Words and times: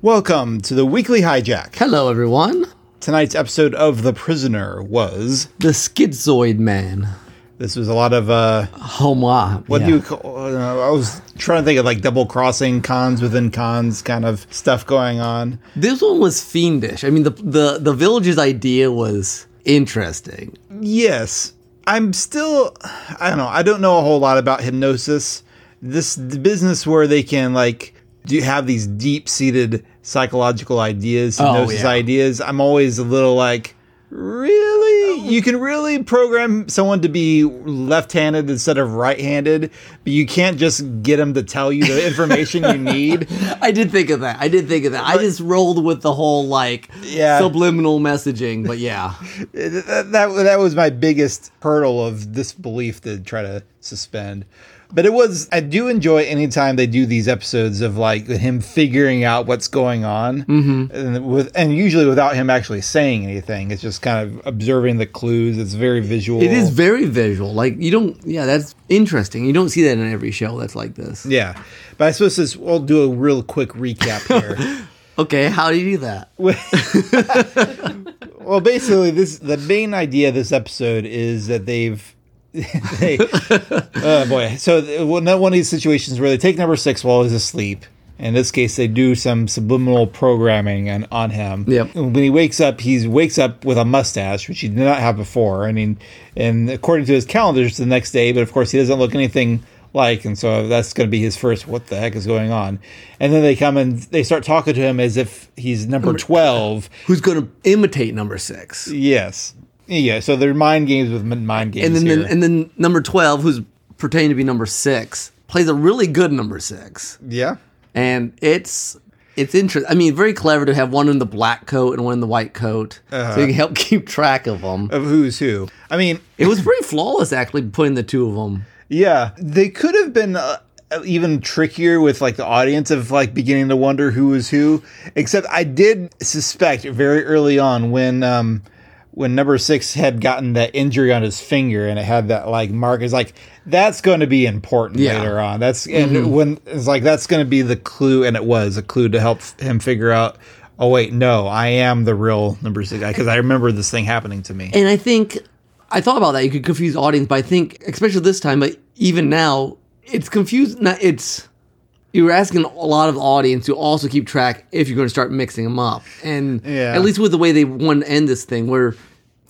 Welcome 0.00 0.60
to 0.62 0.74
the 0.74 0.86
weekly 0.86 1.22
hijack. 1.22 1.74
Hello, 1.74 2.08
everyone. 2.08 2.66
Tonight's 3.00 3.34
episode 3.34 3.74
of 3.74 4.02
The 4.02 4.12
Prisoner 4.12 4.80
was 4.82 5.48
The 5.58 5.68
Schizoid 5.70 6.58
Man. 6.58 7.08
this 7.58 7.74
was 7.74 7.88
a 7.88 7.94
lot 7.94 8.12
of 8.12 8.30
uh 8.30 8.66
Homo. 8.74 9.64
what 9.66 9.84
do 9.84 9.88
you 9.88 10.00
call 10.00 10.20
uh, 10.36 10.86
I 10.86 10.90
was 10.90 11.20
trying 11.36 11.62
to 11.62 11.64
think 11.64 11.78
of 11.80 11.84
like 11.84 12.00
double 12.00 12.26
crossing 12.26 12.80
cons 12.80 13.20
within 13.20 13.50
cons 13.50 14.00
kind 14.02 14.24
of 14.24 14.46
stuff 14.50 14.86
going 14.86 15.18
on. 15.20 15.58
This 15.74 16.00
one 16.00 16.20
was 16.20 16.44
fiendish. 16.44 17.02
I 17.02 17.10
mean, 17.10 17.24
the 17.24 17.30
the 17.30 17.78
the 17.80 17.92
village's 17.92 18.38
idea 18.38 18.92
was 18.92 19.46
interesting. 19.64 20.56
Yes. 20.80 21.54
I'm 21.88 22.12
still 22.12 22.76
I 23.18 23.30
don't 23.30 23.38
know. 23.38 23.48
I 23.48 23.62
don't 23.64 23.80
know 23.80 23.98
a 23.98 24.02
whole 24.02 24.20
lot 24.20 24.38
about 24.38 24.60
hypnosis. 24.62 25.42
This 25.82 26.16
business 26.16 26.86
where 26.86 27.06
they 27.08 27.22
can 27.22 27.52
like 27.54 27.94
do 28.26 28.34
you 28.34 28.42
have 28.42 28.66
these 28.66 28.86
deep-seated 28.86 29.84
psychological 30.02 30.80
ideas, 30.80 31.38
Oh, 31.40 31.70
yeah. 31.70 31.86
ideas. 31.88 32.40
I'm 32.40 32.60
always 32.60 32.98
a 32.98 33.04
little 33.04 33.34
like 33.34 33.74
Really? 34.10 35.20
Oh. 35.20 35.28
You 35.28 35.42
can 35.42 35.60
really 35.60 36.02
program 36.02 36.68
someone 36.70 37.02
to 37.02 37.08
be 37.10 37.44
left-handed 37.44 38.48
instead 38.48 38.78
of 38.78 38.94
right-handed, 38.94 39.70
but 40.04 40.12
you 40.12 40.24
can't 40.26 40.56
just 40.58 41.02
get 41.02 41.16
them 41.18 41.34
to 41.34 41.42
tell 41.42 41.70
you 41.70 41.84
the 41.84 42.06
information 42.10 42.62
you 42.64 42.78
need. 42.78 43.28
I 43.60 43.70
did 43.70 43.90
think 43.90 44.08
of 44.08 44.20
that. 44.20 44.38
I 44.40 44.48
did 44.48 44.66
think 44.66 44.86
of 44.86 44.92
that. 44.92 45.04
I 45.04 45.18
just 45.18 45.40
rolled 45.40 45.84
with 45.84 46.00
the 46.00 46.14
whole 46.14 46.46
like 46.46 46.88
Yeah. 47.02 47.38
subliminal 47.38 48.00
messaging. 48.00 48.66
But 48.66 48.78
yeah, 48.78 49.14
that, 49.52 50.08
that 50.12 50.26
that 50.44 50.58
was 50.58 50.74
my 50.74 50.88
biggest 50.88 51.52
hurdle 51.62 52.04
of 52.06 52.32
disbelief 52.32 53.02
to 53.02 53.20
try 53.20 53.42
to 53.42 53.62
suspend. 53.80 54.46
But 54.90 55.04
it 55.04 55.12
was 55.12 55.48
I 55.52 55.60
do 55.60 55.88
enjoy 55.88 56.24
anytime 56.24 56.76
they 56.76 56.86
do 56.86 57.04
these 57.04 57.28
episodes 57.28 57.80
of 57.80 57.96
like 57.98 58.26
him 58.26 58.60
figuring 58.60 59.24
out 59.24 59.46
what's 59.46 59.68
going 59.68 60.04
on, 60.04 60.44
mm-hmm. 60.44 60.94
and 60.94 61.26
with 61.26 61.52
and 61.54 61.76
usually 61.76 62.06
without 62.06 62.34
him 62.34 62.48
actually 62.48 62.80
saying 62.80 63.24
anything. 63.24 63.70
It's 63.70 63.82
just 63.82 64.00
kind 64.00 64.26
of 64.26 64.46
observing 64.46 64.98
the 64.98 65.06
clues. 65.06 65.58
It's 65.58 65.74
very 65.74 66.00
visual. 66.00 66.42
it 66.42 66.52
is 66.52 66.70
very 66.70 67.04
visual. 67.04 67.52
Like 67.52 67.76
you 67.78 67.90
don't. 67.90 68.16
Yeah, 68.24 68.46
that's 68.46 68.74
interesting. 68.88 69.44
You 69.44 69.52
don't 69.52 69.68
see 69.68 69.82
that 69.82 69.98
in 69.98 70.10
every 70.10 70.30
show 70.30 70.58
that's 70.58 70.74
like 70.74 70.94
this. 70.94 71.26
yeah. 71.26 71.62
But 71.98 72.08
I 72.08 72.10
suppose 72.12 72.36
this 72.36 72.56
we'll 72.56 72.80
do 72.80 73.12
a 73.12 73.14
real 73.14 73.42
quick 73.42 73.70
recap 73.70 74.26
here. 74.26 74.86
Okay, 75.18 75.48
how 75.48 75.70
do 75.70 75.76
you 75.76 75.96
do 75.96 75.98
that? 75.98 76.28
well, 78.40 78.60
basically, 78.60 79.10
this 79.10 79.38
the 79.40 79.56
main 79.56 79.92
idea 79.92 80.28
of 80.28 80.34
this 80.34 80.52
episode 80.52 81.04
is 81.04 81.48
that 81.48 81.66
they've. 81.66 82.14
they, 82.98 83.18
oh 83.20 84.26
boy! 84.28 84.56
So 84.56 85.06
one 85.06 85.28
of 85.28 85.52
these 85.52 85.68
situations 85.68 86.18
where 86.18 86.28
they 86.28 86.38
take 86.38 86.56
number 86.56 86.76
six 86.76 87.04
while 87.04 87.22
he's 87.22 87.32
asleep. 87.32 87.84
In 88.18 88.34
this 88.34 88.50
case, 88.50 88.74
they 88.74 88.88
do 88.88 89.14
some 89.14 89.46
subliminal 89.46 90.08
programming 90.08 90.90
on, 90.90 91.06
on 91.12 91.30
him. 91.30 91.64
Yep. 91.68 91.94
When 91.94 92.14
he 92.16 92.30
wakes 92.30 92.60
up, 92.60 92.80
he 92.80 93.06
wakes 93.06 93.38
up 93.38 93.64
with 93.64 93.78
a 93.78 93.84
mustache, 93.84 94.48
which 94.48 94.58
he 94.58 94.66
did 94.66 94.78
not 94.78 94.98
have 94.98 95.16
before. 95.16 95.68
I 95.68 95.72
mean, 95.72 95.98
and 96.36 96.68
according 96.68 97.06
to 97.06 97.12
his 97.12 97.24
calendar, 97.24 97.62
it's 97.62 97.76
the 97.76 97.86
next 97.86 98.10
day. 98.10 98.32
But 98.32 98.42
of 98.42 98.52
course, 98.52 98.72
he 98.72 98.78
doesn't 98.78 98.98
look 98.98 99.14
anything 99.14 99.62
like, 99.94 100.24
and 100.24 100.36
so 100.36 100.66
that's 100.66 100.92
going 100.92 101.06
to 101.06 101.10
be 101.10 101.20
his 101.20 101.36
first. 101.36 101.68
What 101.68 101.86
the 101.86 101.96
heck 101.96 102.16
is 102.16 102.26
going 102.26 102.50
on? 102.50 102.80
And 103.20 103.32
then 103.32 103.42
they 103.42 103.54
come 103.54 103.76
and 103.76 104.00
they 104.00 104.24
start 104.24 104.42
talking 104.42 104.74
to 104.74 104.80
him 104.80 104.98
as 104.98 105.16
if 105.16 105.48
he's 105.56 105.86
number 105.86 106.12
twelve. 106.14 106.90
Who's 107.06 107.20
going 107.20 107.40
to 107.40 107.48
imitate 107.62 108.16
number 108.16 108.36
six? 108.36 108.90
Yes. 108.90 109.54
Yeah. 109.88 110.20
So 110.20 110.36
they're 110.36 110.54
mind 110.54 110.86
games 110.86 111.10
with 111.10 111.24
mind 111.24 111.72
games 111.72 111.86
And 111.86 111.96
then, 111.96 112.06
here. 112.06 112.26
and 112.28 112.42
then 112.42 112.70
number 112.76 113.00
twelve, 113.02 113.42
who's 113.42 113.60
pretending 113.96 114.28
to 114.28 114.34
be 114.36 114.44
number 114.44 114.66
six, 114.66 115.32
plays 115.48 115.68
a 115.68 115.74
really 115.74 116.06
good 116.06 116.30
number 116.32 116.60
six. 116.60 117.18
yeah. 117.26 117.56
and 117.94 118.32
it's 118.40 118.96
it's 119.36 119.54
interesting. 119.54 119.88
I 119.90 119.94
mean, 119.94 120.14
very 120.16 120.32
clever 120.32 120.66
to 120.66 120.74
have 120.74 120.92
one 120.92 121.08
in 121.08 121.18
the 121.20 121.26
black 121.26 121.66
coat 121.66 121.94
and 121.94 122.04
one 122.04 122.14
in 122.14 122.20
the 122.20 122.26
white 122.26 122.54
coat, 122.54 123.00
Uh-huh. 123.12 123.34
so 123.34 123.40
you 123.40 123.46
can 123.46 123.54
help 123.54 123.74
keep 123.86 124.06
track 124.08 124.46
of 124.48 124.62
them. 124.62 124.88
Of 124.90 125.04
who's 125.04 125.38
who. 125.38 125.68
I 125.90 125.96
mean, 125.96 126.18
It 126.38 126.46
was 126.48 126.60
pretty 126.66 126.82
flawless, 126.82 127.32
actually, 127.32 127.62
putting 127.62 127.94
the 127.94 128.02
two 128.02 128.28
of 128.28 128.34
them. 128.34 128.64
yeah, 128.88 129.30
they 129.38 129.68
could 129.68 129.94
have 129.94 130.12
been 130.12 130.34
uh, 130.34 130.56
even 131.04 131.40
trickier 131.40 132.00
with 132.00 132.20
like 132.20 132.34
the 132.34 132.44
audience 132.44 132.90
of 132.90 133.12
like 133.12 133.32
beginning 133.32 133.68
to 133.68 133.76
wonder 133.76 134.10
who 134.10 134.28
was 134.28 134.50
who. 134.50 134.82
Except 135.14 135.46
I 135.52 135.62
did 135.62 136.12
suspect 136.20 136.82
very 136.84 137.24
early 137.24 137.58
on 137.60 137.90
when 137.92 138.22
um 138.24 138.62
when 139.18 139.34
number 139.34 139.58
six 139.58 139.94
had 139.94 140.20
gotten 140.20 140.52
that 140.52 140.70
injury 140.74 141.12
on 141.12 141.22
his 141.22 141.40
finger 141.40 141.88
and 141.88 141.98
it 141.98 142.04
had 142.04 142.28
that 142.28 142.46
like 142.48 142.70
mark. 142.70 143.02
It's 143.02 143.12
like 143.12 143.34
that's 143.66 144.00
going 144.00 144.20
to 144.20 144.28
be 144.28 144.46
important 144.46 145.00
Yeah. 145.00 145.18
later 145.18 145.40
on. 145.40 145.58
That's 145.58 145.88
and 145.88 146.12
mm-hmm. 146.12 146.30
when 146.30 146.60
it's 146.66 146.86
like 146.86 147.02
that's 147.02 147.26
going 147.26 147.44
to 147.44 147.48
be 147.50 147.62
the 147.62 147.74
clue, 147.74 148.22
and 148.24 148.36
it 148.36 148.44
was 148.44 148.76
a 148.76 148.82
clue 148.82 149.08
to 149.08 149.18
help 149.20 149.42
him 149.60 149.80
figure 149.80 150.12
out. 150.12 150.38
Oh 150.78 150.88
wait, 150.88 151.12
no, 151.12 151.48
I 151.48 151.66
am 151.66 152.04
the 152.04 152.14
real 152.14 152.56
number 152.62 152.84
six 152.84 153.00
guy 153.00 153.10
because 153.10 153.26
I 153.26 153.34
remember 153.36 153.72
this 153.72 153.90
thing 153.90 154.04
happening 154.04 154.44
to 154.44 154.54
me. 154.54 154.70
And 154.72 154.86
I 154.86 154.96
think 154.96 155.36
I 155.90 156.00
thought 156.00 156.18
about 156.18 156.30
that. 156.32 156.44
You 156.44 156.50
could 156.52 156.64
confuse 156.64 156.94
audience, 156.94 157.26
but 157.26 157.34
I 157.34 157.42
think, 157.42 157.82
especially 157.88 158.20
this 158.20 158.38
time, 158.38 158.60
but 158.60 158.76
even 158.94 159.28
now, 159.28 159.78
it's 160.04 160.28
confused. 160.28 160.78
It's 160.80 161.48
you're 162.12 162.30
asking 162.30 162.64
a 162.64 162.68
lot 162.68 163.08
of 163.08 163.18
audience 163.18 163.66
to 163.66 163.74
also 163.74 164.06
keep 164.06 164.26
track 164.28 164.66
if 164.70 164.88
you're 164.88 164.96
going 164.96 165.06
to 165.06 165.10
start 165.10 165.32
mixing 165.32 165.64
them 165.64 165.80
up, 165.80 166.04
and 166.22 166.62
Yeah. 166.64 166.94
at 166.94 167.02
least 167.02 167.18
with 167.18 167.32
the 167.32 167.38
way 167.38 167.50
they 167.50 167.64
want 167.64 168.04
to 168.04 168.08
end 168.08 168.28
this 168.28 168.44
thing, 168.44 168.68
where 168.68 168.94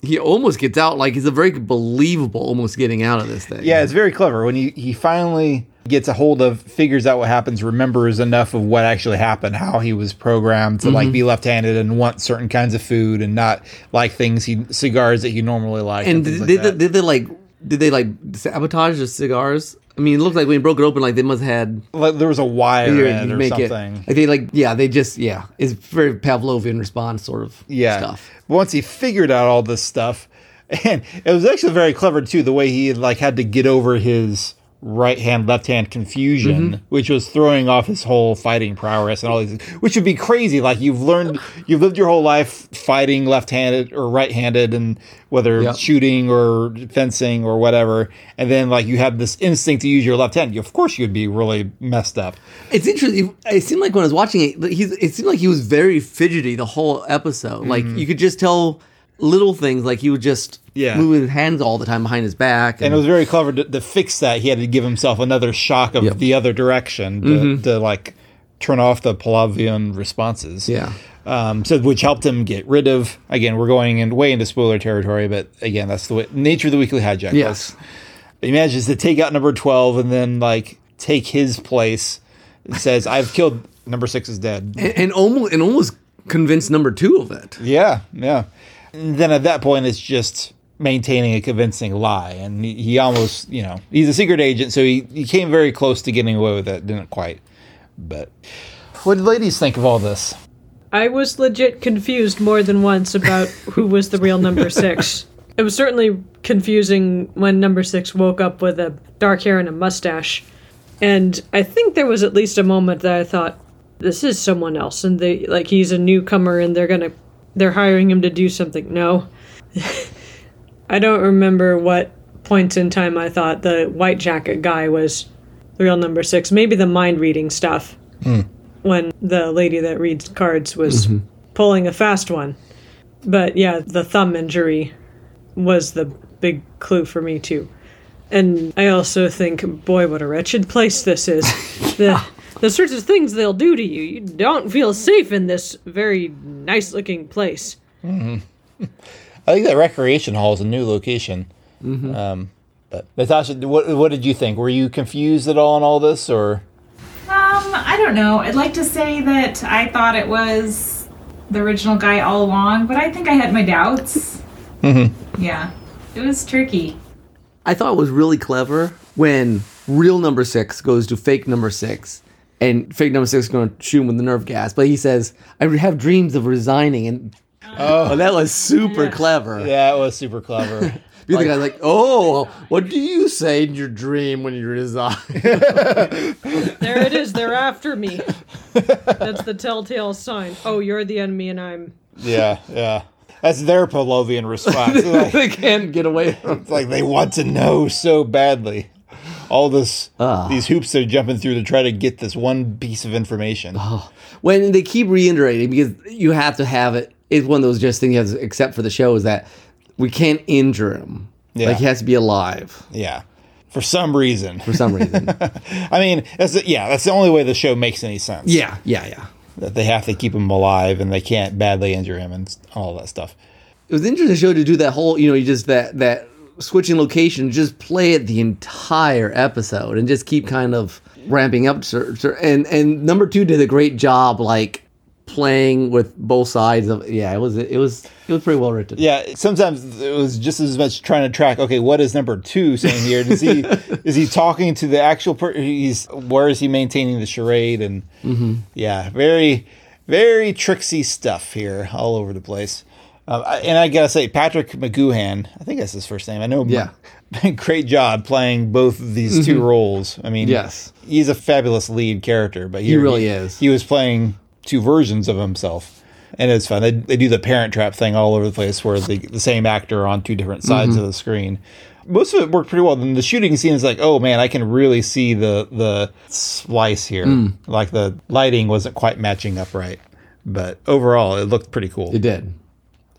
he 0.01 0.17
almost 0.17 0.59
gets 0.59 0.77
out, 0.77 0.97
like 0.97 1.13
he's 1.13 1.25
a 1.25 1.31
very 1.31 1.51
believable, 1.51 2.41
almost 2.41 2.77
getting 2.77 3.03
out 3.03 3.19
of 3.19 3.27
this 3.27 3.45
thing. 3.45 3.63
Yeah, 3.63 3.83
it's 3.83 3.91
very 3.91 4.11
clever 4.11 4.45
when 4.45 4.55
he 4.55 4.71
he 4.71 4.93
finally 4.93 5.67
gets 5.87 6.07
a 6.07 6.13
hold 6.13 6.41
of, 6.41 6.61
figures 6.61 7.07
out 7.07 7.17
what 7.17 7.27
happens, 7.27 7.63
remembers 7.63 8.19
enough 8.19 8.53
of 8.53 8.61
what 8.61 8.85
actually 8.85 9.17
happened, 9.17 9.55
how 9.55 9.79
he 9.79 9.91
was 9.91 10.13
programmed 10.13 10.81
to 10.81 10.91
like 10.91 11.11
be 11.11 11.19
mm-hmm. 11.19 11.27
left-handed 11.27 11.75
and 11.75 11.97
want 11.97 12.21
certain 12.21 12.47
kinds 12.47 12.75
of 12.75 12.81
food 12.81 13.21
and 13.21 13.33
not 13.33 13.63
like 13.91 14.11
things 14.11 14.45
he 14.45 14.63
cigars 14.69 15.23
that 15.23 15.29
he 15.29 15.41
normally 15.41 15.81
liked. 15.81 16.07
And 16.07 16.23
things 16.23 16.45
did, 16.45 16.63
like 16.63 16.63
did, 16.63 16.63
they, 16.63 16.77
did 16.77 16.93
they 16.93 17.01
like 17.01 17.27
did 17.67 17.79
they 17.79 17.89
like 17.89 18.07
sabotage 18.33 18.99
the 18.99 19.07
cigars? 19.07 19.75
I 19.99 20.01
mean, 20.01 20.15
it 20.15 20.23
looked 20.23 20.37
like 20.37 20.47
when 20.47 20.53
he 20.55 20.59
broke 20.59 20.79
it 20.79 20.83
open, 20.83 21.01
like 21.01 21.15
they 21.15 21.23
must 21.23 21.41
have 21.43 21.51
had 21.51 21.81
Like, 21.91 22.15
there 22.15 22.29
was 22.29 22.39
a 22.39 22.45
wire 22.45 22.87
you 22.95 23.05
in 23.05 23.29
it 23.29 23.33
or 23.33 23.35
make 23.35 23.51
it. 23.59 23.67
something. 23.67 23.95
Like 24.07 24.15
they 24.15 24.27
like 24.27 24.49
yeah, 24.53 24.73
they 24.73 24.87
just 24.87 25.17
yeah, 25.17 25.47
it's 25.57 25.73
very 25.73 26.15
Pavlovian 26.17 26.79
response 26.79 27.21
sort 27.23 27.43
of 27.43 27.65
yeah. 27.67 27.97
stuff. 27.97 28.31
Once 28.47 28.71
he 28.71 28.79
figured 28.79 29.29
out 29.29 29.47
all 29.47 29.61
this 29.61 29.83
stuff, 29.83 30.29
and 30.85 31.03
it 31.25 31.33
was 31.33 31.45
actually 31.45 31.73
very 31.73 31.91
clever 31.91 32.21
too, 32.21 32.43
the 32.43 32.53
way 32.53 32.69
he 32.69 32.93
like 32.93 33.17
had 33.17 33.35
to 33.35 33.43
get 33.43 33.65
over 33.67 33.97
his 33.97 34.53
right 34.81 35.19
hand 35.19 35.45
left 35.45 35.67
hand 35.67 35.91
confusion, 35.91 36.71
Mm-hmm. 36.71 36.83
which 36.89 37.09
was 37.09 37.27
throwing 37.29 37.67
off 37.67 37.87
his 37.87 38.03
whole 38.03 38.33
fighting 38.35 38.75
prowess 38.77 39.23
and 39.23 39.31
all 39.31 39.39
these, 39.43 39.61
which 39.81 39.95
would 39.95 40.05
be 40.05 40.13
crazy. 40.13 40.61
Like 40.61 40.79
you've 40.79 41.01
learned, 41.01 41.37
you've 41.67 41.81
lived 41.81 41.97
your 41.97 42.07
whole 42.07 42.21
life 42.23 42.69
fighting 42.71 43.25
left 43.25 43.49
handed 43.49 43.91
or 43.91 44.09
right 44.09 44.31
handed, 44.31 44.73
and 44.73 44.97
whether 45.29 45.61
Yep. 45.61 45.75
shooting 45.77 46.29
or 46.31 46.73
fencing 46.91 47.43
or 47.43 47.59
whatever, 47.59 48.09
and 48.37 48.49
then 48.49 48.69
like 48.69 48.85
you 48.87 48.97
have 48.97 49.17
this 49.17 49.37
instinct 49.41 49.81
to 49.81 49.87
use 49.89 50.05
your 50.05 50.15
left 50.15 50.33
hand. 50.35 50.55
Of 50.57 50.71
course, 50.71 50.97
you'd 50.97 51.11
be 51.13 51.27
really 51.27 51.71
messed 51.81 52.17
up. 52.17 52.35
It's 52.71 52.87
interesting. 52.87 53.35
It 53.51 53.61
seemed 53.63 53.81
like 53.81 53.93
when 53.93 54.03
I 54.03 54.05
was 54.05 54.13
watching 54.13 54.41
it, 54.41 54.71
he's 54.71 54.91
it 54.93 55.13
seemed 55.13 55.27
like 55.27 55.39
he 55.39 55.47
was 55.49 55.59
very 55.67 55.99
fidgety 55.99 56.55
the 56.55 56.65
whole 56.65 57.03
episode. 57.09 57.67
Like 57.67 57.85
you 57.85 58.07
could 58.07 58.17
just 58.17 58.39
tell 58.39 58.79
little 59.19 59.53
things, 59.53 59.83
like 59.83 59.99
he 59.99 60.09
would 60.09 60.21
just 60.21 60.59
Yeah. 60.73 60.97
move 60.97 61.21
his 61.21 61.29
hands 61.29 61.61
all 61.61 61.77
the 61.77 61.85
time 61.85 62.03
behind 62.03 62.23
his 62.23 62.35
back. 62.35 62.81
and 62.81 62.93
it 62.93 62.97
was 62.97 63.05
very 63.05 63.25
clever 63.25 63.51
to, 63.51 63.63
to 63.63 63.81
fix 63.81 64.19
that. 64.21 64.39
He 64.41 64.49
had 64.49 64.59
to 64.59 64.67
give 64.67 64.83
himself 64.83 65.19
another 65.19 65.51
shock 65.53 65.95
of 65.95 66.03
Yep. 66.03 66.13
Mm-hmm. 66.13 66.19
the 66.19 66.33
other 66.33 66.53
direction 66.53 67.21
to, 67.21 67.57
to 67.63 67.79
like 67.79 68.15
turn 68.59 68.79
off 68.79 69.01
the 69.01 69.13
Pavlovian 69.15 69.95
responses. 69.95 70.67
Yeah. 70.69 70.93
Um, 71.25 71.63
so 71.65 71.77
which 71.79 72.01
helped 72.01 72.25
him 72.25 72.43
get 72.43 72.65
rid 72.67 72.87
of. 72.87 73.17
Again, 73.29 73.55
we're 73.57 73.67
going 73.67 73.99
in 73.99 74.15
way 74.15 74.31
into 74.31 74.45
spoiler 74.45 74.79
territory, 74.79 75.27
but 75.27 75.47
again, 75.61 75.87
that's 75.87 76.07
the 76.07 76.13
way, 76.15 76.27
nature 76.31 76.69
of 76.69 76.71
the 76.71 76.77
weekly 76.77 77.01
hijack. 77.01 77.33
Yes. 77.33 77.75
he 78.41 78.51
manages 78.51 78.85
to 78.87 78.95
take 78.95 79.19
out 79.19 79.31
number 79.33 79.51
twelve 79.53 79.97
and 79.97 80.11
then 80.11 80.39
like 80.39 80.79
take 80.97 81.27
his 81.27 81.59
place. 81.59 82.19
It 82.65 82.75
says, 82.75 83.05
"I've 83.05 83.31
killed 83.33 83.67
number 83.85 84.07
six 84.07 84.27
is 84.29 84.39
dead." 84.39 84.75
and, 84.77 84.93
and 84.97 85.11
almost 85.11 85.53
and 85.53 85.61
almost 85.61 85.93
convinced 86.29 86.71
number 86.71 86.89
two 86.91 87.17
of 87.17 87.31
it. 87.31 87.59
Yeah, 87.61 87.99
yeah. 88.13 88.45
And 88.93 89.17
then 89.17 89.31
at 89.31 89.43
that 89.43 89.61
point, 89.61 89.85
it's 89.85 89.99
just 89.99 90.53
maintaining 90.79 91.35
a 91.35 91.41
convincing 91.41 91.93
lie, 91.93 92.31
and 92.31 92.63
he, 92.63 92.73
he 92.73 92.99
almost, 92.99 93.49
you 93.49 93.61
know, 93.61 93.79
he's 93.91 94.07
a 94.07 94.13
secret 94.13 94.39
agent, 94.39 94.71
so 94.71 94.81
he, 94.81 95.01
he 95.13 95.25
came 95.25 95.51
very 95.51 95.71
close 95.71 96.01
to 96.03 96.11
getting 96.11 96.35
away 96.35 96.55
with 96.55 96.67
it. 96.67 96.87
Didn't 96.87 97.09
quite, 97.09 97.41
but 97.97 98.29
what 99.03 99.15
did 99.15 99.25
ladies 99.25 99.59
think 99.59 99.77
of 99.77 99.85
all 99.85 99.99
this? 99.99 100.33
I 100.91 101.09
was 101.09 101.37
legit 101.37 101.81
confused 101.81 102.39
more 102.39 102.63
than 102.63 102.81
once 102.81 103.13
about 103.13 103.47
who 103.71 103.85
was 103.87 104.09
the 104.09 104.17
real 104.17 104.39
number 104.39 104.69
six. 104.69 105.25
It 105.57 105.63
was 105.63 105.75
certainly 105.75 106.23
confusing 106.41 107.29
when 107.33 107.59
number 107.59 107.83
six 107.83 108.15
woke 108.15 108.39
up 108.39 108.61
with 108.61 108.79
a 108.79 108.97
dark 109.19 109.41
hair 109.41 109.59
and 109.59 109.67
a 109.67 109.73
mustache. 109.73 110.43
And 111.01 111.41
I 111.53 111.63
think 111.63 111.95
there 111.95 112.05
was 112.05 112.23
at 112.23 112.33
least 112.33 112.57
a 112.57 112.63
moment 112.63 113.01
that 113.01 113.13
I 113.19 113.23
thought, 113.23 113.59
this 113.99 114.23
is 114.23 114.39
someone 114.39 114.77
else, 114.77 115.03
and 115.03 115.19
they 115.19 115.45
like 115.47 115.67
he's 115.67 115.91
a 115.91 115.97
newcomer 115.97 116.59
and 116.59 116.75
they're 116.75 116.87
gonna 116.87 117.11
they're 117.55 117.71
hiring 117.71 118.09
him 118.09 118.21
to 118.21 118.29
do 118.29 118.49
something. 118.49 118.91
No. 118.93 119.27
I 120.89 120.99
don't 120.99 121.21
remember 121.21 121.77
what 121.77 122.11
points 122.43 122.77
in 122.77 122.89
time 122.89 123.17
I 123.17 123.29
thought 123.29 123.61
the 123.61 123.85
white 123.85 124.17
jacket 124.17 124.61
guy 124.61 124.89
was 124.89 125.27
the 125.75 125.83
real 125.83 125.97
number 125.97 126.23
six. 126.23 126.51
Maybe 126.51 126.75
the 126.75 126.87
mind 126.87 127.19
reading 127.19 127.49
stuff. 127.49 127.95
Hmm. 128.23 128.41
when 128.81 129.11
the 129.21 129.51
lady 129.51 129.79
that 129.79 129.99
reads 129.99 130.27
cards 130.27 130.75
was 130.75 131.07
mm-hmm. 131.07 131.25
pulling 131.53 131.87
a 131.87 131.93
fast 131.93 132.29
one. 132.29 132.55
But 133.25 133.55
yeah, 133.57 133.79
the 133.79 134.03
thumb 134.03 134.35
injury 134.35 134.93
was 135.55 135.93
the 135.93 136.05
big 136.41 136.61
clue 136.79 137.05
for 137.05 137.21
me 137.21 137.39
too. 137.39 137.69
And 138.31 138.73
I 138.77 138.87
also 138.87 139.27
think, 139.29 139.85
boy, 139.85 140.07
what 140.07 140.21
a 140.21 140.27
wretched 140.27 140.69
place 140.69 141.03
this 141.03 141.27
is. 141.27 141.43
the 141.97 142.21
the 142.59 142.69
sorts 142.69 142.91
of 142.93 143.03
things 143.03 143.33
they'll 143.33 143.53
do 143.53 143.75
to 143.75 143.83
you. 143.83 144.01
You 144.01 144.19
don't 144.21 144.69
feel 144.69 144.93
safe 144.93 145.31
in 145.31 145.47
this 145.47 145.77
very 145.85 146.29
nice 146.43 146.93
looking 146.93 147.27
place. 147.27 147.77
I 148.03 148.41
think 149.53 149.65
that 149.65 149.75
recreation 149.77 150.35
hall 150.35 150.53
is 150.53 150.61
a 150.61 150.65
new 150.65 150.85
location. 150.85 151.47
Um, 151.83 152.51
but 152.89 153.05
Natasha, 153.17 153.53
what 153.55 153.87
what 153.95 154.11
did 154.11 154.25
you 154.25 154.33
think? 154.33 154.57
Were 154.57 154.69
you 154.69 154.89
confused 154.89 155.47
at 155.47 155.57
all 155.57 155.77
in 155.77 155.83
all 155.83 155.99
this, 155.99 156.29
or 156.29 156.61
Um, 157.27 157.73
I 157.73 157.95
don't 157.97 158.15
know. 158.15 158.39
I'd 158.39 158.55
like 158.55 158.73
to 158.73 158.83
say 158.83 159.21
that 159.21 159.63
I 159.63 159.87
thought 159.87 160.15
it 160.15 160.27
was 160.27 161.07
the 161.49 161.59
original 161.59 161.95
guy 161.97 162.19
all 162.19 162.43
along, 162.43 162.87
but 162.87 162.97
I 162.97 163.11
think 163.11 163.27
I 163.27 163.33
had 163.33 163.53
my 163.53 163.63
doubts. 163.63 164.41
Mm-hmm. 164.81 165.41
Yeah, 165.43 165.71
it 166.15 166.21
was 166.21 166.45
tricky. 166.45 166.97
I 167.65 167.73
thought 167.73 167.93
it 167.93 167.97
was 167.97 168.09
really 168.09 168.37
clever 168.37 168.93
when 169.15 169.61
real 169.87 170.19
number 170.19 170.43
six 170.43 170.81
goes 170.81 171.05
to 171.07 171.17
fake 171.17 171.47
number 171.47 171.69
six, 171.69 172.23
and 172.61 172.95
fake 172.95 173.13
number 173.13 173.25
six 173.25 173.45
is 173.45 173.49
going 173.51 173.75
to 173.75 173.83
shoot 173.83 174.01
him 174.01 174.07
with 174.07 174.17
the 174.17 174.23
nerve 174.23 174.45
gas. 174.45 174.73
But 174.73 174.87
he 174.87 174.97
says, 174.97 175.33
"I 175.59 175.67
have 175.77 175.97
dreams 175.97 176.35
of 176.35 176.45
resigning," 176.45 177.07
and 177.07 177.35
oh, 177.65 178.11
oh 178.11 178.15
that 178.15 178.33
was 178.33 178.51
super 178.51 179.09
clever. 179.09 179.65
yeah, 179.65 179.93
it 179.93 179.97
was 179.99 180.15
super 180.15 180.41
clever. 180.41 180.93
The 181.29 181.35
other 181.35 181.45
guy's 181.45 181.59
like, 181.59 181.79
"Oh, 181.83 182.45
what 182.69 182.89
do 182.89 182.99
you 182.99 183.29
say 183.29 183.61
in 183.61 183.75
your 183.75 183.87
dream 183.87 184.41
when 184.41 184.55
you 184.55 184.67
resign?" 184.67 185.15
There 185.29 187.03
it 187.03 187.13
is. 187.13 187.33
They're 187.33 187.53
after 187.53 187.95
me. 187.95 188.19
That's 188.73 189.43
the 189.43 189.53
telltale 189.53 190.15
sign. 190.15 190.55
Oh, 190.65 190.79
you're 190.79 191.05
the 191.05 191.19
enemy, 191.19 191.49
and 191.49 191.61
I'm. 191.61 191.93
yeah, 192.17 192.57
yeah. 192.67 193.03
That's 193.41 193.61
their 193.61 193.87
Pavlovian 193.87 194.49
response. 194.49 194.95
It's 194.99 195.07
like, 195.07 195.31
they 195.31 195.49
can't 195.49 195.91
get 195.91 196.05
away 196.05 196.33
from. 196.33 196.61
it's 196.61 196.69
like 196.69 196.89
they 196.89 197.03
want 197.03 197.33
to 197.33 197.43
know 197.43 197.87
so 197.87 198.23
badly. 198.23 198.89
All 199.49 199.69
this, 199.69 200.09
ah. 200.19 200.47
these 200.47 200.67
hoops 200.67 200.91
they're 200.91 201.05
jumping 201.05 201.37
through 201.37 201.55
to 201.55 201.63
try 201.63 201.83
to 201.83 201.91
get 201.91 202.19
this 202.19 202.35
one 202.35 202.77
piece 202.77 203.03
of 203.05 203.13
information. 203.13 203.75
Oh. 203.77 204.11
When 204.41 204.71
they 204.71 204.81
keep 204.81 205.07
reiterating, 205.07 205.69
because 205.71 205.93
you 206.11 206.31
have 206.31 206.57
to 206.57 206.65
have 206.65 206.95
it. 206.95 207.11
It's 207.29 207.45
one 207.45 207.57
of 207.57 207.63
those 207.63 207.79
just 207.79 207.99
things 207.99 208.13
you 208.13 208.19
have 208.19 208.29
to 208.29 208.39
accept 208.41 208.73
for 208.73 208.81
the 208.81 208.89
show 208.89 209.13
is 209.15 209.23
that 209.23 209.47
we 209.97 210.09
can't 210.09 210.41
injure 210.47 210.95
him. 210.95 211.27
Yeah. 211.53 211.67
Like 211.69 211.77
he 211.77 211.85
has 211.85 211.99
to 211.99 212.05
be 212.05 212.13
alive 212.13 212.83
Yeah, 212.91 213.23
for 213.69 213.81
some 213.81 214.15
reason. 214.15 214.59
for 214.59 214.71
some 214.73 214.93
reason. 214.93 215.27
I 215.91 215.99
mean, 215.99 216.23
that's 216.37 216.53
the, 216.53 216.65
yeah, 216.65 216.87
that's 216.87 217.03
the 217.03 217.11
only 217.11 217.29
way 217.29 217.43
the 217.43 217.53
show 217.53 217.75
makes 217.75 218.03
any 218.03 218.17
sense. 218.17 218.51
yeah, 218.51 218.77
yeah, 218.85 219.05
yeah. 219.07 219.25
that 219.57 219.73
they 219.73 219.83
have 219.83 220.05
to 220.05 220.13
keep 220.13 220.33
him 220.33 220.49
alive 220.49 221.01
and 221.01 221.11
they 221.11 221.21
can't 221.21 221.57
badly 221.57 221.93
injure 221.93 222.17
him 222.17 222.31
and 222.31 222.55
all 222.75 222.95
that 222.97 223.09
stuff. 223.09 223.35
It 223.89 223.93
was 223.93 224.05
interesting 224.05 224.37
show 224.37 224.53
to 224.53 224.63
do 224.63 224.77
that 224.77 224.91
whole, 224.91 225.17
you 225.17 225.27
know, 225.27 225.33
you 225.33 225.43
just 225.45 225.65
that 225.65 225.97
that 225.97 226.28
switching 226.59 226.97
location, 226.97 227.51
just 227.51 227.79
play 227.79 228.13
it 228.13 228.27
the 228.27 228.39
entire 228.39 229.31
episode 229.33 229.97
and 229.97 230.07
just 230.07 230.25
keep 230.25 230.47
kind 230.47 230.75
of 230.75 231.01
ramping 231.27 231.67
up. 231.67 231.83
And 232.41 232.67
and 232.67 233.03
number 233.03 233.27
two 233.27 233.45
did 233.45 233.61
a 233.61 233.67
great 233.67 233.95
job, 233.95 234.39
like 234.39 234.83
playing 235.25 235.91
with 235.91 236.17
both 236.17 236.47
sides 236.47 236.87
of. 236.87 237.09
Yeah, 237.09 237.33
it 237.33 237.37
was 237.37 237.57
it 237.57 237.77
was 237.77 238.05
it 238.27 238.33
was 238.33 238.43
pretty 238.43 238.59
well 238.59 238.71
written. 238.71 238.97
Yeah, 238.99 239.23
sometimes 239.35 240.01
it 240.01 240.15
was 240.15 240.37
just 240.37 240.59
as 240.59 240.77
much 240.77 241.01
trying 241.01 241.29
to 241.29 241.35
track. 241.35 241.59
Okay, 241.59 241.79
what 241.79 242.01
is 242.01 242.13
number 242.13 242.37
two 242.37 242.77
saying 242.77 243.03
here 243.03 243.19
is 243.19 243.41
he 243.41 243.59
is 244.03 244.15
he 244.15 244.27
talking 244.27 244.73
to 244.75 244.87
the 244.87 244.99
actual? 244.99 245.35
person 245.35 245.61
he's 245.61 246.07
where 246.07 246.49
is 246.49 246.59
he 246.59 246.67
maintaining 246.67 247.19
the 247.19 247.25
charade? 247.25 247.81
And 247.81 248.03
mm-hmm. 248.23 248.55
yeah, 248.73 249.09
very 249.09 249.67
very 250.07 250.53
tricksy 250.53 251.03
stuff 251.03 251.53
here, 251.53 251.89
all 251.93 252.15
over 252.15 252.33
the 252.33 252.41
place. 252.41 252.83
I- 253.29 253.57
and 253.59 253.77
I 253.77 253.87
gotta 253.89 254.09
say, 254.09 254.27
Patrick 254.27 254.71
McGoohan, 254.71 255.47
I 255.59 255.63
think 255.63 255.79
that's 255.79 255.91
his 255.93 256.05
first 256.07 256.27
name. 256.27 256.41
I 256.41 256.47
know. 256.47 256.65
Yeah. 256.65 256.89
great 257.55 257.85
job 257.85 258.25
playing 258.25 258.71
both 258.71 258.99
of 258.99 259.13
these 259.13 259.45
two 259.45 259.61
roles. 259.61 260.19
I 260.23 260.29
mean, 260.29 260.47
Yes. 260.47 260.91
he's 261.05 261.29
a 261.29 261.35
fabulous 261.35 261.89
lead 261.89 262.23
character, 262.23 262.67
but 262.67 262.81
He 262.81 262.95
really 262.97 263.27
is. 263.27 263.59
He 263.59 263.69
was 263.69 263.83
playing 263.83 264.35
two 264.65 264.81
versions 264.81 265.27
of 265.27 265.37
himself, 265.37 266.03
and 266.39 266.49
it's 266.49 266.65
fun. 266.67 266.81
They, 266.81 266.91
they 266.91 267.17
do 267.17 267.29
the 267.29 267.37
Parent 267.39 267.71
Trap 267.73 267.93
thing 267.93 268.15
all 268.15 268.33
over 268.33 268.45
the 268.45 268.51
place, 268.51 268.83
where 268.83 268.99
the 268.99 269.17
the 269.17 269.39
same 269.39 269.65
actor 269.67 270.07
on 270.07 270.21
two 270.23 270.35
different 270.35 270.63
sides 270.63 270.91
Mm-hmm. 270.91 270.99
of 271.01 271.05
the 271.05 271.13
screen. 271.13 271.59
Most 272.07 272.33
of 272.33 272.41
it 272.41 272.49
worked 272.49 272.69
pretty 272.71 272.81
well. 272.81 272.95
Then 272.95 273.13
the 273.13 273.21
shooting 273.21 273.55
scene 273.57 273.73
is 273.75 273.83
like, 273.83 273.99
oh 274.01 274.17
man, 274.17 274.39
I 274.39 274.47
can 274.47 274.67
really 274.67 275.03
see 275.03 275.35
the 275.35 275.67
the 275.71 276.11
splice 276.29 277.05
here. 277.05 277.25
Mm. 277.27 277.53
Like 277.67 277.91
the 277.91 278.17
lighting 278.27 278.67
wasn't 278.67 278.95
quite 278.95 279.19
matching 279.19 279.59
up 279.59 279.73
right, 279.75 279.99
but 280.45 280.79
overall 280.87 281.37
it 281.37 281.45
looked 281.45 281.69
pretty 281.69 281.89
cool. 281.89 282.15
It 282.15 282.21
did. 282.23 282.53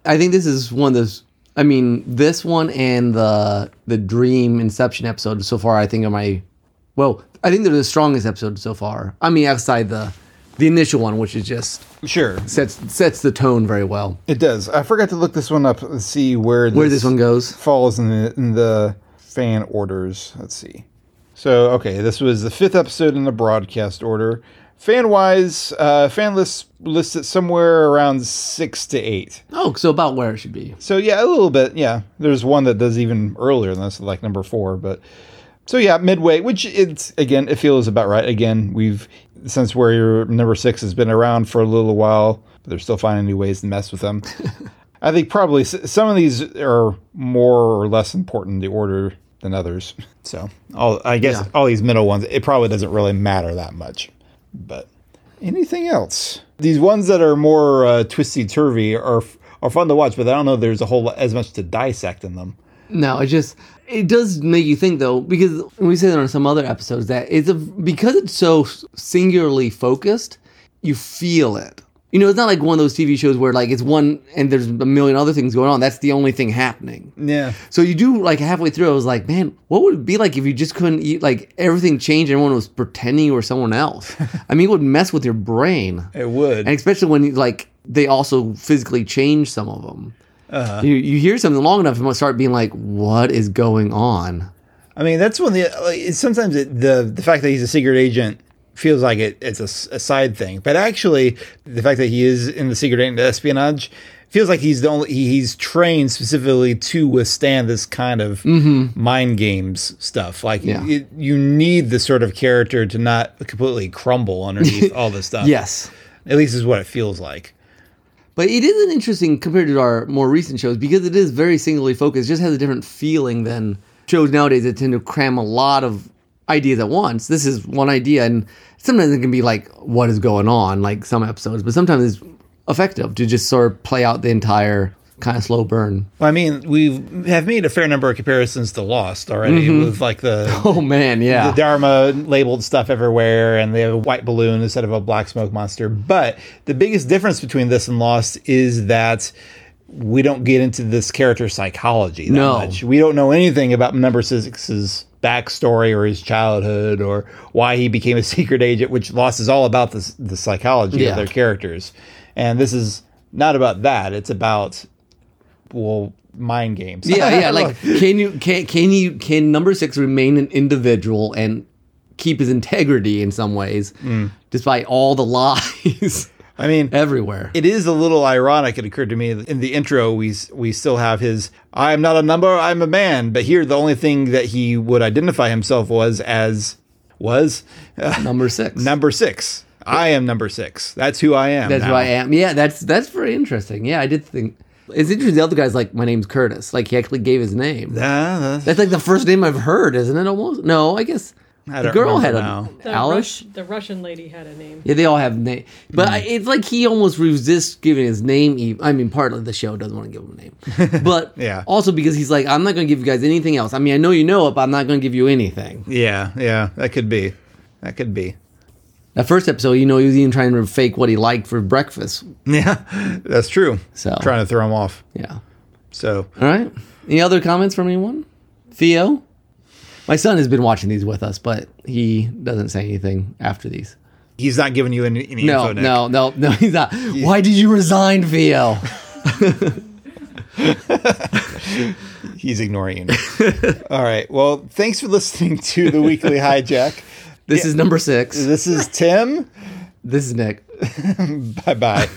I 0.05 0.17
think 0.19 0.33
this 0.33 0.47
is 0.47 0.73
one 0.73 0.89
of 0.89 0.95
those. 0.95 1.25
I 1.57 1.63
mean, 1.63 2.05
this 2.07 2.45
one 2.45 2.71
and 2.71 3.15
the 3.15 3.71
the 3.87 3.99
Dream 3.99 4.61
Inception 4.61 5.07
episode 5.07 5.45
so 5.45 5.59
far, 5.59 5.77
I 5.77 5.87
think 5.87 6.05
are 6.07 6.11
my. 6.11 6.43
Well, 6.97 7.23
I 7.43 7.51
think 7.51 7.65
they're 7.65 7.73
the 7.73 7.85
strongest 7.85 8.27
episodes 8.27 8.63
so 8.63 8.75
far. 8.75 9.15
I 9.21 9.31
mean, 9.31 9.47
outside 9.47 9.89
the 9.89 10.13
the 10.59 10.67
initial 10.67 11.01
one, 11.01 11.19
which 11.19 11.35
is 11.37 11.47
just 11.47 11.83
Sure, 12.07 12.39
sets 12.47 12.75
sets 12.93 13.23
the 13.23 13.33
tone 13.33 13.67
very 13.67 13.85
well. 13.85 14.19
it 14.27 14.39
does. 14.39 14.69
I 14.69 14.83
forgot 14.83 15.09
to 15.11 15.17
look 15.17 15.33
this 15.33 15.51
one 15.51 15.67
up 15.67 15.83
and 15.83 16.01
see 16.03 16.37
where 16.37 16.71
this, 16.71 16.77
Where 16.77 16.89
this 16.89 17.05
one 17.05 17.17
goes? 17.17 17.53
falls 17.53 17.99
in 17.99 18.09
the 18.09 18.35
in 18.37 18.53
the 18.53 18.97
fan 19.19 19.63
orders. 19.65 20.33
Let's 20.39 20.55
see. 20.55 20.85
So 21.35 21.71
okay, 21.73 22.01
this 22.01 22.21
was 22.21 22.43
the 22.43 22.51
fifth 22.51 22.75
episode 22.75 23.17
in 23.17 23.25
the 23.25 23.33
broadcast 23.33 24.03
order. 24.03 24.43
Fan 24.81 25.11
wise, 25.11 25.75
uh, 25.79 26.09
fan 26.09 26.35
list 26.35 26.69
lists 26.81 27.15
it 27.15 27.25
somewhere 27.25 27.89
around 27.91 28.25
six 28.25 28.87
to 28.87 28.99
eight. 28.99 29.43
Oh, 29.53 29.75
so 29.75 29.91
about 29.91 30.17
where 30.17 30.33
it 30.33 30.39
should 30.39 30.55
be. 30.55 30.75
So 30.79 30.97
yeah, 30.97 31.23
a 31.23 31.27
little 31.27 31.51
bit. 31.51 31.77
Yeah, 31.77 32.01
there's 32.19 32.47
one 32.47 32.65
that 32.65 32.79
does 32.79 32.99
even 32.99 33.37
earlier 33.39 33.75
than 33.75 33.85
this, 33.85 34.01
like 34.01 34.23
number 34.23 34.43
four. 34.43 34.79
But 34.79 35.01
so 35.67 35.77
yeah, 35.77 35.99
midway, 35.99 36.41
which 36.41 36.65
it's 36.65 37.13
again, 37.19 37.47
it 37.51 37.57
feels 37.59 37.89
about 37.89 38.09
right. 38.09 38.27
Again, 38.27 38.73
we've 38.73 39.07
since 39.45 39.77
where 39.77 39.93
your 39.93 40.25
number 40.25 40.55
six 40.55 40.81
has 40.81 40.95
been 40.95 41.11
around 41.11 41.47
for 41.47 41.61
a 41.61 41.67
little 41.67 41.95
while, 41.95 42.43
but 42.63 42.71
they're 42.71 42.79
still 42.79 42.97
finding 42.97 43.27
new 43.27 43.37
ways 43.37 43.61
to 43.61 43.67
mess 43.67 43.93
with 43.93 44.01
them. 44.01 44.23
I 45.03 45.13
think 45.13 45.29
probably 45.29 45.63
some 45.65 46.09
of 46.09 46.17
these 46.17 46.41
are 46.57 46.97
more 47.13 47.83
or 47.83 47.87
less 47.87 48.15
important 48.15 48.55
in 48.55 48.61
the 48.61 48.75
order 48.75 49.13
than 49.41 49.53
others. 49.53 49.93
So 50.23 50.49
all 50.75 51.03
I 51.05 51.19
guess 51.19 51.37
Yeah. 51.37 51.49
all 51.55 51.67
these 51.67 51.83
middle 51.83 52.07
ones, 52.07 52.25
it 52.31 52.43
probably 52.43 52.69
doesn't 52.71 52.91
really 52.91 53.13
matter 53.13 53.55
that 53.57 53.75
much. 53.75 54.11
But 54.53 54.89
anything 55.41 55.89
else? 55.89 56.41
These 56.59 56.79
ones 56.79 57.07
that 57.07 57.21
are 57.21 57.37
more 57.37 57.87
uh, 57.87 58.05
twisty 58.05 58.47
turvy 58.47 58.97
are 58.97 59.23
are 59.63 59.71
fun 59.71 59.89
to 59.89 59.95
watch, 59.95 60.17
but 60.17 60.27
I 60.29 60.33
don't 60.33 60.47
know 60.47 60.57
there's 60.57 60.81
a 60.81 60.87
whole 60.87 61.11
as 61.11 61.35
much 61.35 61.53
to 61.53 61.63
dissect 61.63 62.25
in 62.25 62.35
them. 62.35 62.57
No, 62.89 63.19
it 63.19 63.27
just 63.27 63.57
it 63.87 64.09
does 64.09 64.43
make 64.43 64.65
you 64.65 64.77
think 64.77 64.99
though, 64.99 65.21
because 65.21 65.63
we 65.79 65.97
say 65.97 66.09
that 66.09 66.19
on 66.19 66.29
some 66.29 66.47
other 66.47 66.65
episodes 66.65 67.07
that 67.07 67.27
it's 67.31 67.49
a 67.49 67.55
because 67.55 68.17
it's 68.17 68.35
so 68.35 68.65
singularly 68.95 69.71
focused, 69.71 70.39
you 70.83 70.95
feel 70.95 71.57
it. 71.57 71.83
You 72.13 72.19
know, 72.19 72.29
it's 72.29 72.37
not 72.37 72.47
like 72.47 72.61
one 72.61 72.75
of 72.75 72.79
those 72.83 72.97
TV 72.97 73.17
shows 73.17 73.37
where 73.37 73.53
like 73.53 73.71
it's 73.71 73.83
one 73.83 74.21
and 74.35 74.51
there's 74.51 74.67
a 74.67 74.73
million 74.73 75.17
other 75.17 75.33
things 75.33 75.55
going 75.55 75.71
on. 75.71 75.79
That's 75.79 75.99
the 75.99 76.11
only 76.13 76.33
thing 76.33 76.49
happening. 76.49 77.13
Yeah, 77.17 77.53
So 77.71 77.83
you 77.83 77.95
do 77.95 78.21
like 78.23 78.41
halfway 78.41 78.71
through, 78.71 78.91
I 78.91 78.95
was 78.95 79.05
like, 79.05 79.29
man, 79.29 79.57
what 79.69 79.83
would 79.83 79.95
it 79.95 80.05
be 80.05 80.17
like 80.17 80.37
if 80.37 80.45
you 80.45 80.53
just 80.53 80.75
couldn't 80.75 81.03
eat? 81.03 81.23
Like 81.23 81.55
everything 81.57 81.99
changed, 81.99 82.33
everyone 82.33 82.53
was 82.55 82.67
pretending 82.67 83.27
you 83.27 83.35
were 83.35 83.43
someone 83.43 83.73
else. 83.73 84.17
I 84.49 84.55
mean, 84.55 84.69
it 84.69 84.71
would 84.71 84.83
mess 84.83 85.13
with 85.13 85.25
your 85.25 85.35
brain, 85.35 86.09
it 86.13 86.29
would. 86.29 86.67
and 86.67 86.71
especially 86.71 87.09
when 87.09 87.23
you, 87.25 87.33
like 87.33 87.69
they 87.85 88.07
also 88.07 88.55
physically 88.55 89.05
change 89.05 89.51
some 89.51 89.69
of 89.69 89.83
them. 89.83 90.15
Uh-huh. 90.51 90.81
You 90.83 90.95
you 90.97 91.19
hear 91.21 91.39
something 91.39 91.63
long 91.63 91.79
enough, 91.79 91.97
and 91.99 92.07
you 92.07 92.15
start 92.15 92.37
being 92.37 92.51
like, 92.53 92.73
what 92.73 93.31
is 93.31 93.49
going 93.49 93.93
on? 93.93 94.51
I 94.97 95.05
mean, 95.05 95.21
that's 95.21 95.39
when 95.39 95.53
the 95.53 95.69
like, 95.83 96.13
sometimes 96.15 96.57
it, 96.57 96.81
the 96.81 97.05
the 97.15 97.23
fact 97.23 97.43
that 97.43 97.51
he's 97.51 97.63
a 97.63 97.69
secret 97.69 97.97
agent 97.97 98.41
feels 98.75 99.03
like 99.03 99.19
it, 99.19 99.39
it's 99.41 99.61
a 99.61 99.99
side 99.99 100.37
thing, 100.37 100.61
but 100.61 100.77
actually 100.77 101.37
the 101.65 101.83
fact 101.83 101.99
that 101.99 102.07
he 102.07 102.25
is 102.25 102.49
in 102.49 102.69
the 102.69 102.77
secret 102.77 103.01
agent 103.01 103.19
espionage 103.19 103.91
feels 104.31 104.49
like 104.49 104.61
he's 104.61 104.81
the 104.81 104.89
only 104.89 105.13
he, 105.13 105.29
he's 105.29 105.57
trained 105.57 106.11
specifically 106.11 106.75
to 106.75 107.07
withstand 107.07 107.69
this 107.69 107.85
kind 107.85 108.23
of 108.23 108.43
mm-hmm. 108.43 108.87
mind 109.01 109.37
games 109.37 109.95
stuff. 109.99 110.43
Like 110.45 110.65
Yeah. 110.65 110.87
it, 110.87 111.09
you 111.17 111.37
need 111.37 111.91
this 111.91 112.05
sort 112.05 112.23
of 112.23 112.35
character 112.35 112.87
to 112.87 112.99
not 112.99 113.37
completely 113.47 113.89
crumble 113.89 114.45
underneath 114.45 114.93
all 114.97 115.11
this 115.11 115.27
stuff. 115.27 115.47
Yes. 115.47 115.91
at 116.27 116.37
least 116.37 116.55
is 116.55 116.65
what 116.65 116.79
it 116.79 116.87
feels 116.87 117.21
like. 117.21 117.55
But 118.37 118.49
it 118.49 118.65
is 118.65 118.85
an 118.87 118.93
interesting 118.93 119.39
compared 119.39 119.67
to 119.67 119.81
our 119.81 120.07
more 120.07 120.31
recent 120.31 120.61
shows 120.61 120.77
because 120.77 121.05
it 121.05 121.15
is 121.15 121.31
very 121.31 121.59
singly 121.59 121.93
focused. 121.93 122.29
Just 122.29 122.41
has 122.41 122.55
a 122.55 122.59
different 122.59 122.85
feeling 122.85 123.43
than 123.43 123.77
shows 124.07 124.31
nowadays 124.31 124.63
that 124.63 124.77
tend 124.77 124.93
to 124.93 125.01
cram 125.01 125.37
a 125.37 125.45
lot 125.45 125.85
of 125.85 126.09
ideas 126.51 126.79
at 126.79 126.89
once. 126.89 127.29
This 127.29 127.47
is 127.47 127.67
one 127.67 127.89
idea, 127.89 128.27
and 128.27 128.47
sometimes 128.79 129.13
it 129.13 129.21
can 129.21 129.31
be 129.31 129.43
like, 129.43 129.69
what 129.79 130.11
is 130.11 130.19
going 130.19 130.49
on, 130.49 130.83
like 130.83 131.05
some 131.05 131.23
episodes, 131.23 131.63
but 131.63 131.73
sometimes 131.73 132.15
it's 132.15 132.25
effective 132.69 133.15
to 133.15 133.27
just 133.27 133.49
sort 133.49 133.73
of 133.73 133.83
play 133.83 134.05
out 134.05 134.23
the 134.23 134.31
entire 134.31 134.95
kind 135.21 135.37
of 135.37 135.45
slow 135.45 135.65
burn. 135.65 136.07
Well, 136.19 136.29
I 136.29 136.33
mean, 136.33 136.63
we 136.69 136.97
have 137.27 137.47
made 137.47 137.65
a 137.65 137.69
fair 137.69 137.87
number 137.87 138.11
of 138.11 138.17
comparisons 138.17 138.73
to 138.73 138.83
Lost 138.83 139.31
already 139.31 139.69
mm-hmm. 139.69 139.85
with 139.85 140.01
like 140.01 140.21
the 140.21 140.49
Oh 140.65 140.81
man, 140.81 141.23
yeah. 141.23 141.51
the 141.51 141.57
Dharma 141.57 142.13
labeled 142.13 142.65
stuff 142.65 142.91
everywhere, 142.91 143.59
and 143.59 143.75
they 143.75 143.83
have 143.83 143.95
a 143.95 143.99
white 143.99 144.25
balloon 144.25 144.63
instead 144.63 144.85
of 144.85 144.93
a 144.93 145.01
black 145.01 145.29
smoke 145.29 145.53
monster. 145.53 145.89
But 145.89 146.39
the 146.65 146.75
biggest 146.75 147.09
difference 147.09 147.41
between 147.41 147.69
this 147.69 147.87
and 147.87 147.99
Lost 147.99 148.39
is 148.47 148.87
that 148.87 149.31
we 149.93 150.23
don't 150.23 150.45
get 150.45 150.61
into 150.61 150.83
this 150.85 151.11
character 151.11 151.49
psychology 151.49 152.27
that 152.29 152.33
No. 152.35 152.59
much. 152.59 152.83
We 152.85 152.99
don't 152.99 153.15
know 153.17 153.33
anything 153.33 153.73
about 153.73 153.95
Number 153.95 154.23
Six's 154.23 155.05
backstory 155.23 155.95
or 155.95 156.07
his 156.07 156.23
childhood 156.23 157.01
or 157.01 157.27
why 157.53 157.77
he 157.77 157.89
became 157.89 158.17
a 158.17 158.23
secret 158.37 158.63
agent, 158.63 158.91
which 158.91 159.13
Lost 159.13 159.41
is 159.41 159.49
all 159.49 159.65
about 159.67 159.91
the, 159.91 160.15
the 160.19 160.37
psychology 160.37 160.99
Yeah. 160.99 161.11
of 161.11 161.17
their 161.17 161.27
characters. 161.27 161.93
And 162.37 162.59
this 162.59 162.73
is 162.73 163.03
not 163.33 163.57
about 163.57 163.83
that. 163.83 164.13
It's 164.13 164.31
about, 164.31 164.85
well, 165.73 166.13
mind 166.37 166.77
games. 166.77 167.09
yeah, 167.09 167.29
yeah. 167.41 167.51
Like, 167.51 167.77
can 167.81 168.19
you 168.19 168.31
can 168.33 168.67
can 168.67 168.91
you 168.93 169.13
can 169.13 169.51
number 169.51 169.75
six 169.75 169.97
remain 169.97 170.37
an 170.37 170.47
individual 170.49 171.33
and 171.35 171.67
keep 172.17 172.39
his 172.39 172.49
integrity 172.49 173.23
in 173.23 173.31
some 173.33 173.55
ways, 173.55 173.93
mm. 174.03 174.31
despite 174.51 174.85
all 174.87 175.15
the 175.17 175.25
lies 175.25 176.31
I 176.61 176.67
mean, 176.69 176.91
everywhere? 176.93 177.51
it 177.55 177.65
is 177.65 177.87
a 177.87 177.93
little 177.93 178.25
ironic. 178.25 178.79
It 178.79 178.85
occurred 178.85 179.09
to 179.11 179.17
me 179.17 179.31
in 179.31 179.61
the 179.61 179.73
intro. 179.75 180.13
We 180.13 180.35
we 180.53 180.73
still 180.73 180.99
have 180.99 181.21
his 181.21 181.51
"I 181.73 181.93
am 181.93 182.01
not 182.03 182.17
a 182.17 182.23
number, 182.23 182.49
I'm 182.49 182.83
a 182.83 182.87
man." 182.87 183.31
But 183.31 183.45
here, 183.45 183.65
the 183.65 183.77
only 183.77 183.95
thing 183.95 184.27
that 184.33 184.47
he 184.47 184.77
would 184.77 185.03
identify 185.03 185.49
himself 185.49 185.89
was 185.89 186.21
as 186.21 186.77
was 187.19 187.65
uh, 187.99 188.21
number 188.23 188.49
six. 188.49 188.77
number 188.77 189.11
six. 189.11 189.65
I 189.87 190.09
am 190.09 190.27
number 190.27 190.49
six. 190.51 190.93
That's 190.95 191.21
who 191.21 191.33
I 191.35 191.49
am. 191.51 191.71
That's 191.71 191.83
now. 191.83 191.89
who 191.89 191.95
I 191.95 192.05
am. 192.05 192.33
Yeah, 192.33 192.53
that's 192.53 192.81
that's 192.81 193.09
very 193.09 193.35
interesting. 193.35 193.85
Yeah, 193.87 194.01
I 194.01 194.07
did 194.07 194.25
think 194.25 194.57
it's 194.93 195.09
interesting. 195.11 195.35
The 195.37 195.41
other 195.45 195.57
guy's 195.57 195.75
like, 195.75 195.95
my 195.95 196.05
name's 196.05 196.27
Curtis. 196.27 196.75
Like 196.75 196.89
he 196.89 196.97
actually 196.99 197.21
gave 197.21 197.41
his 197.41 197.55
name. 197.55 197.93
Ah, 197.95 198.39
that's- 198.41 198.65
That's 198.65 198.79
like 198.79 198.91
the 198.91 198.99
first 199.01 199.27
name 199.27 199.43
I've 199.45 199.59
heard, 199.61 199.97
isn't 199.97 200.17
it? 200.17 200.27
Almost. 200.27 200.65
No, 200.65 200.97
I 200.99 201.05
guess 201.05 201.33
the 201.71 201.91
girl 201.93 202.19
had 202.19 202.35
a 202.35 202.41
now. 202.41 202.69
The, 202.83 202.91
Alice. 202.91 203.43
Rush, 203.43 203.53
the 203.55 203.65
Russian 203.65 204.03
lady 204.03 204.29
had 204.29 204.47
a 204.47 204.57
name. 204.57 204.83
Yeah, 204.85 204.95
they 204.95 205.05
all 205.05 205.17
have 205.17 205.37
name, 205.39 205.65
but 205.91 206.09
I, 206.09 206.19
it's 206.19 206.47
like 206.47 206.65
he 206.65 206.87
almost 206.87 207.19
resists 207.19 207.75
giving 207.77 208.05
his 208.05 208.23
name. 208.23 208.59
Even 208.59 208.85
I 208.85 208.93
mean, 208.93 209.11
partly 209.11 209.41
the 209.41 209.53
show 209.53 209.77
doesn't 209.77 209.97
want 209.97 210.13
to 210.13 210.19
give 210.19 210.29
him 210.29 210.39
a 210.39 210.87
name, 210.89 211.03
but 211.05 211.33
Yeah. 211.37 211.65
also 211.67 211.93
because 211.93 212.15
he's 212.17 212.31
like, 212.31 212.47
I'm 212.47 212.63
not 212.63 212.75
going 212.75 212.87
to 212.87 212.89
give 212.89 212.99
you 212.99 213.05
guys 213.07 213.23
anything 213.23 213.57
else. 213.57 213.73
I 213.75 213.79
mean, 213.79 213.95
I 213.95 213.97
know 213.97 214.11
you 214.11 214.25
know 214.25 214.49
it, 214.49 214.53
but 214.53 214.63
I'm 214.63 214.71
not 214.71 214.87
going 214.87 215.01
to 215.01 215.03
give 215.03 215.15
you 215.15 215.27
anything. 215.27 215.85
Yeah, 215.87 216.33
yeah, 216.37 216.71
that 216.77 216.91
could 216.93 217.09
be. 217.09 217.33
That 217.83 217.97
could 217.97 218.13
be. 218.15 218.37
That 219.15 219.27
first 219.27 219.49
episode, 219.49 219.73
you 219.73 219.87
know, 219.87 219.97
he 219.99 220.07
was 220.07 220.17
even 220.17 220.31
trying 220.31 220.53
to 220.53 220.65
fake 220.67 220.97
what 220.97 221.09
he 221.09 221.17
liked 221.17 221.47
for 221.47 221.61
breakfast. 221.61 222.25
Yeah, 222.47 222.85
that's 223.25 223.49
true. 223.49 223.79
So 223.95 224.17
Trying 224.23 224.41
to 224.43 224.47
throw 224.47 224.65
him 224.65 224.73
off. 224.73 225.03
yeah. 225.15 225.39
So 225.93 226.27
All 226.41 226.47
right. 226.49 226.73
Any 227.09 227.21
other 227.21 227.41
comments 227.41 227.75
from 227.75 227.89
anyone? 227.89 228.25
Theo? 228.71 229.23
My 230.11 230.17
son 230.17 230.39
has 230.39 230.49
been 230.49 230.63
watching 230.65 230.89
these 230.89 231.05
with 231.05 231.23
us, 231.23 231.39
but 231.39 231.69
he 231.87 232.27
doesn't 232.27 232.71
say 232.71 232.81
anything 232.83 233.37
after 233.39 233.69
these. 233.69 233.95
he's 234.39 234.59
not 234.59 234.75
giving 234.75 234.93
you 234.93 235.05
any, 235.05 235.25
any 235.31 235.45
No, 235.45 235.69
info. 235.69 235.73
Nick. 235.75 235.85
no, 235.85 236.09
no, 236.09 236.31
no, 236.37 236.51
he's 236.51 236.73
not. 236.73 236.93
Why 236.93 237.41
did 237.41 237.53
you 237.53 237.71
resign, 237.71 238.25
Theo? 238.25 238.75
He's 242.37 242.59
ignoring 242.59 243.09
you. 243.09 243.15
All 243.91 244.03
right. 244.03 244.29
Well, 244.29 244.67
thanks 244.71 244.99
for 244.99 245.07
listening 245.07 245.59
to 245.59 245.91
the 245.93 246.03
weekly 246.03 246.39
hijack. 246.39 247.03
This 247.47 247.65
is 247.65 247.77
number 247.77 247.99
six. 247.99 248.37
This 248.37 248.67
is 248.67 248.89
Tim. 248.89 249.49
This 250.03 250.27
is 250.27 250.35
Nick. 250.35 250.65
Bye 251.65 251.75
bye. 251.75 252.09